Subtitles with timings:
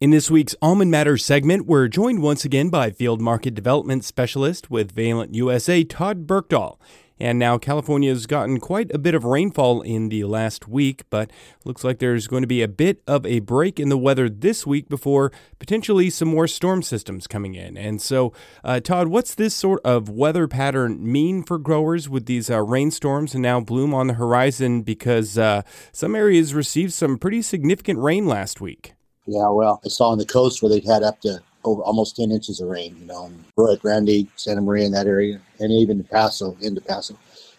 [0.00, 4.70] In this week's Almond Matters segment, we're joined once again by Field Market Development Specialist
[4.70, 6.78] with Valent USA, Todd Bergdahl.
[7.18, 11.32] And now California's gotten quite a bit of rainfall in the last week, but
[11.64, 14.64] looks like there's going to be a bit of a break in the weather this
[14.64, 17.76] week before potentially some more storm systems coming in.
[17.76, 22.48] And so, uh, Todd, what's this sort of weather pattern mean for growers with these
[22.48, 24.82] uh, rainstorms and now bloom on the horizon?
[24.82, 28.94] Because uh, some areas received some pretty significant rain last week.
[29.28, 32.30] Yeah, well, I saw on the coast where they'd had up to over almost 10
[32.30, 35.98] inches of rain, you know, in Arroyo Grande, Santa Maria, in that area, and even
[35.98, 37.14] the Paso, into Paso.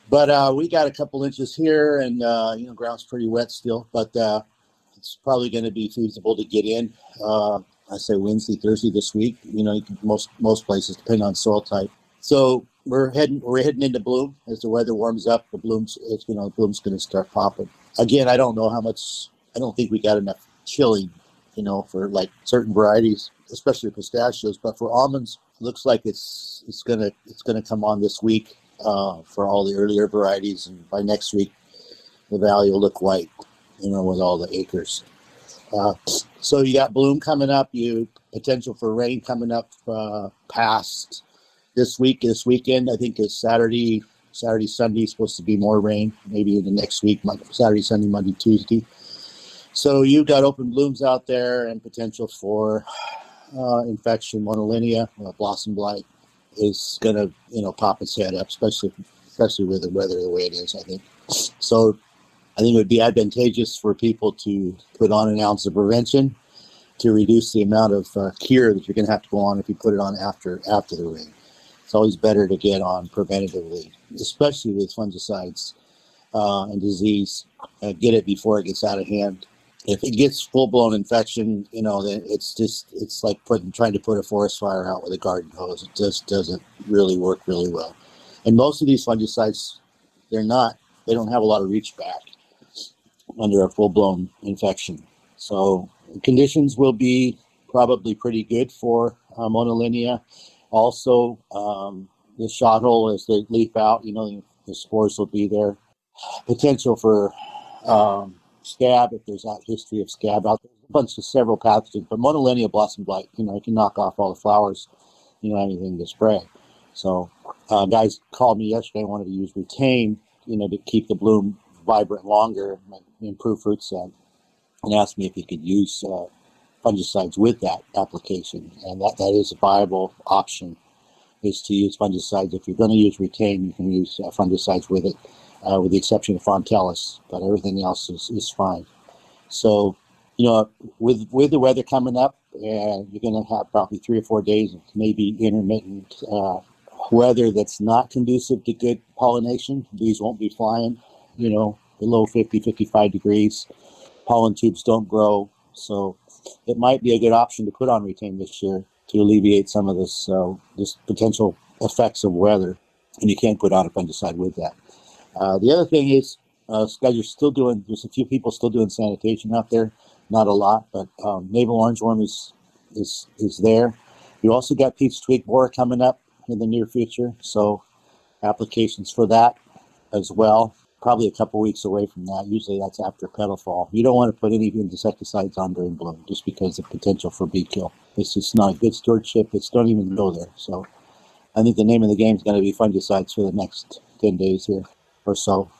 [0.09, 3.51] But uh, we got a couple inches here, and, uh, you know, ground's pretty wet
[3.51, 4.41] still, but uh,
[4.97, 6.91] it's probably going to be feasible to get in.
[7.23, 7.57] Uh,
[7.91, 9.37] I say Wednesday, Thursday this week.
[9.43, 11.91] You know, you can, most most places depending on soil type.
[12.19, 15.45] So we're heading we're heading into bloom as the weather warms up.
[15.51, 17.69] The blooms, it's, you know, the bloom's going to start popping.
[17.97, 19.29] Again, I don't know how much.
[19.55, 21.09] I don't think we got enough chilling
[21.59, 24.57] you know, for like certain varieties, especially pistachios.
[24.57, 29.21] But for almonds, looks like it's it's gonna it's gonna come on this week uh,
[29.23, 31.51] for all the earlier varieties, and by next week,
[32.31, 33.29] the valley will look white,
[33.81, 35.03] you know, with all the acres.
[35.73, 35.95] Uh,
[36.39, 41.23] so you got bloom coming up, you potential for rain coming up uh, past
[41.75, 42.21] this week.
[42.21, 44.01] This weekend, I think is Saturday,
[44.31, 46.13] Saturday, Sunday supposed to be more rain.
[46.25, 47.19] Maybe in the next week,
[47.51, 48.85] Saturday, Sunday, Monday, Tuesday.
[49.79, 52.83] So you've got open blooms out there and potential for
[53.57, 54.43] uh, infection.
[54.43, 56.05] Monilinia, uh, blossom blight,
[56.57, 58.91] is going to you know pop its head up, especially
[59.25, 60.75] especially with the weather the way it is.
[60.75, 61.97] I think so.
[62.57, 66.35] I think it would be advantageous for people to put on an ounce of prevention
[66.97, 69.59] to reduce the amount of uh, cure that you're going to have to go on
[69.59, 71.33] if you put it on after after the rain.
[71.85, 75.75] It's always better to get on preventatively, especially with fungicides
[76.33, 77.45] uh, and disease.
[77.81, 79.45] Uh, get it before it gets out of hand
[79.85, 83.93] if it gets full blown infection, you know, then it's just it's like putting trying
[83.93, 85.83] to put a forest fire out with a garden hose.
[85.83, 87.95] It just doesn't really work really well.
[88.45, 89.77] And most of these fungicides,
[90.31, 92.21] they're not they don't have a lot of reach back
[93.39, 95.01] under a full blown infection.
[95.37, 95.89] So
[96.23, 97.37] conditions will be
[97.69, 100.21] probably pretty good for uh, monilinia.
[100.71, 102.07] Also, um,
[102.37, 105.77] the shot hole as they leaf out, you know, the spores will be there.
[106.45, 107.33] Potential for
[107.85, 110.71] um, scab if there's a history of scab out there.
[110.89, 114.15] A bunch of several pathogens, but monilinia blossom blight, you know, you can knock off
[114.17, 114.87] all the flowers,
[115.41, 116.39] you know, anything to spray.
[116.93, 117.29] So,
[117.69, 121.59] uh, guys called me yesterday, wanted to use retain, you know, to keep the bloom
[121.85, 122.79] vibrant longer,
[123.21, 124.09] improve fruit set,
[124.83, 126.25] and asked me if you could use uh,
[126.83, 128.71] fungicides with that application.
[128.85, 130.75] And that, that is a viable option,
[131.43, 132.55] is to use fungicides.
[132.55, 135.15] If you're going to use retain, you can use uh, fungicides with it
[135.69, 138.85] uh, with the exception of Frontalis, but everything else is, is fine.
[139.49, 139.95] So,
[140.37, 140.69] you know,
[140.99, 144.41] with with the weather coming up, uh, you're going to have probably three or four
[144.41, 146.59] days of maybe intermittent uh,
[147.11, 149.85] weather that's not conducive to good pollination.
[149.97, 151.01] Bees won't be flying,
[151.37, 153.67] you know, below 50, 55 degrees.
[154.27, 155.49] Pollen tubes don't grow.
[155.73, 156.17] So
[156.67, 159.89] it might be a good option to put on retain this year to alleviate some
[159.89, 162.77] of this, uh, this potential effects of weather.
[163.21, 164.73] And you can't put on a fungicide with that.
[165.35, 167.83] Uh, the other thing is, uh, guys, you're still doing.
[167.87, 169.91] There's a few people still doing sanitation out there.
[170.29, 172.53] Not a lot, but um, navel orangeworm is
[172.95, 173.93] is is there.
[174.41, 177.83] You also got peach twig borer coming up in the near future, so
[178.43, 179.55] applications for that
[180.13, 180.75] as well.
[181.01, 182.45] Probably a couple weeks away from that.
[182.47, 183.89] Usually that's after petal fall.
[183.91, 187.47] You don't want to put any insecticides on during bloom just because of potential for
[187.47, 187.93] bee kill.
[188.17, 189.49] It's just not good stewardship.
[189.53, 190.51] It's don't even go there.
[190.55, 190.85] So
[191.55, 194.01] I think the name of the game is going to be fungicides for the next
[194.19, 194.83] 10 days here
[195.29, 195.71] or so.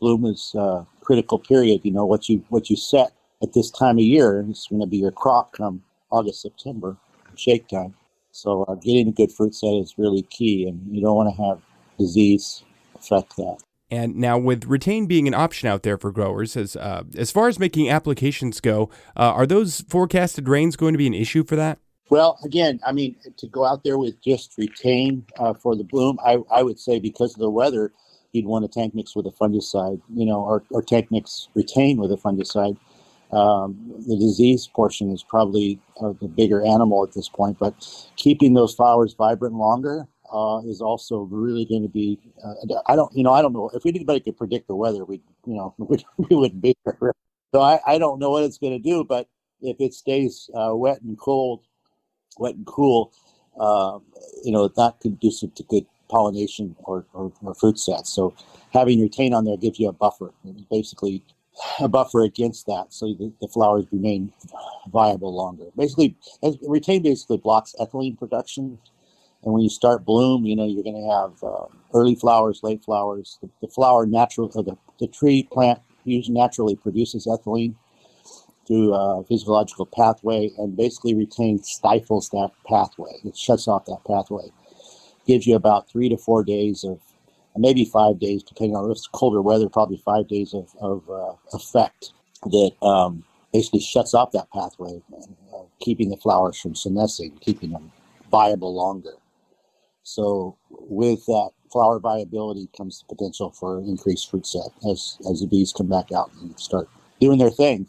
[0.00, 1.80] Bloom is a critical period.
[1.84, 3.12] You know what you what you set
[3.42, 6.96] at this time of year is going to be your crop come August September,
[7.36, 7.94] shake time.
[8.30, 11.42] So uh, getting a good fruit set is really key, and you don't want to
[11.42, 11.60] have
[11.98, 12.64] disease
[12.94, 13.58] affect that.
[13.90, 17.48] And now, with retain being an option out there for growers, as uh, as far
[17.48, 21.56] as making applications go, uh, are those forecasted rains going to be an issue for
[21.56, 21.78] that?
[22.08, 26.18] Well, again, I mean, to go out there with just retain uh, for the bloom,
[26.24, 27.92] I, I would say because of the weather,
[28.32, 31.98] you'd want a tank mix with a fungicide, you know, or, or tank mix retain
[31.98, 32.76] with a fungicide.
[33.30, 37.74] Um, the disease portion is probably uh, the bigger animal at this point, but
[38.16, 42.18] keeping those flowers vibrant longer uh, is also really going to be.
[42.44, 42.54] Uh,
[42.86, 45.54] I don't, you know, I don't know if anybody could predict the weather, we, you
[45.54, 47.14] know, we, we wouldn't be here.
[47.54, 49.28] So I, I don't know what it's going to do, but
[49.60, 51.60] if it stays uh, wet and cold,
[52.38, 53.12] wet and cool,
[53.58, 54.02] um,
[54.42, 58.10] you know, that not conducive to good pollination or, or, or, fruit sets.
[58.10, 58.34] So
[58.72, 60.32] having retain on there gives you a buffer.
[60.70, 61.22] Basically
[61.80, 64.32] a buffer against that, so the, the flowers remain
[64.90, 65.64] viable longer.
[65.76, 66.16] Basically,
[66.66, 68.78] retain basically blocks ethylene production,
[69.42, 72.82] and when you start bloom, you know you're going to have uh, early flowers, late
[72.82, 73.38] flowers.
[73.42, 77.74] The, the flower natural, the, the tree plant usually naturally produces ethylene
[78.66, 83.12] through a physiological pathway, and basically retain stifles that pathway.
[83.24, 84.50] It shuts off that pathway.
[85.26, 87.00] Gives you about three to four days of
[87.56, 91.34] maybe five days, depending on if it's colder weather, probably five days of, of uh,
[91.56, 92.12] effect
[92.44, 95.00] that um, basically shuts off that pathway,
[95.54, 97.92] uh, keeping the flowers from senescing, keeping them
[98.30, 99.14] viable longer.
[100.02, 105.46] So, with that flower viability comes the potential for increased fruit set as, as the
[105.46, 106.88] bees come back out and start
[107.20, 107.86] doing their thing.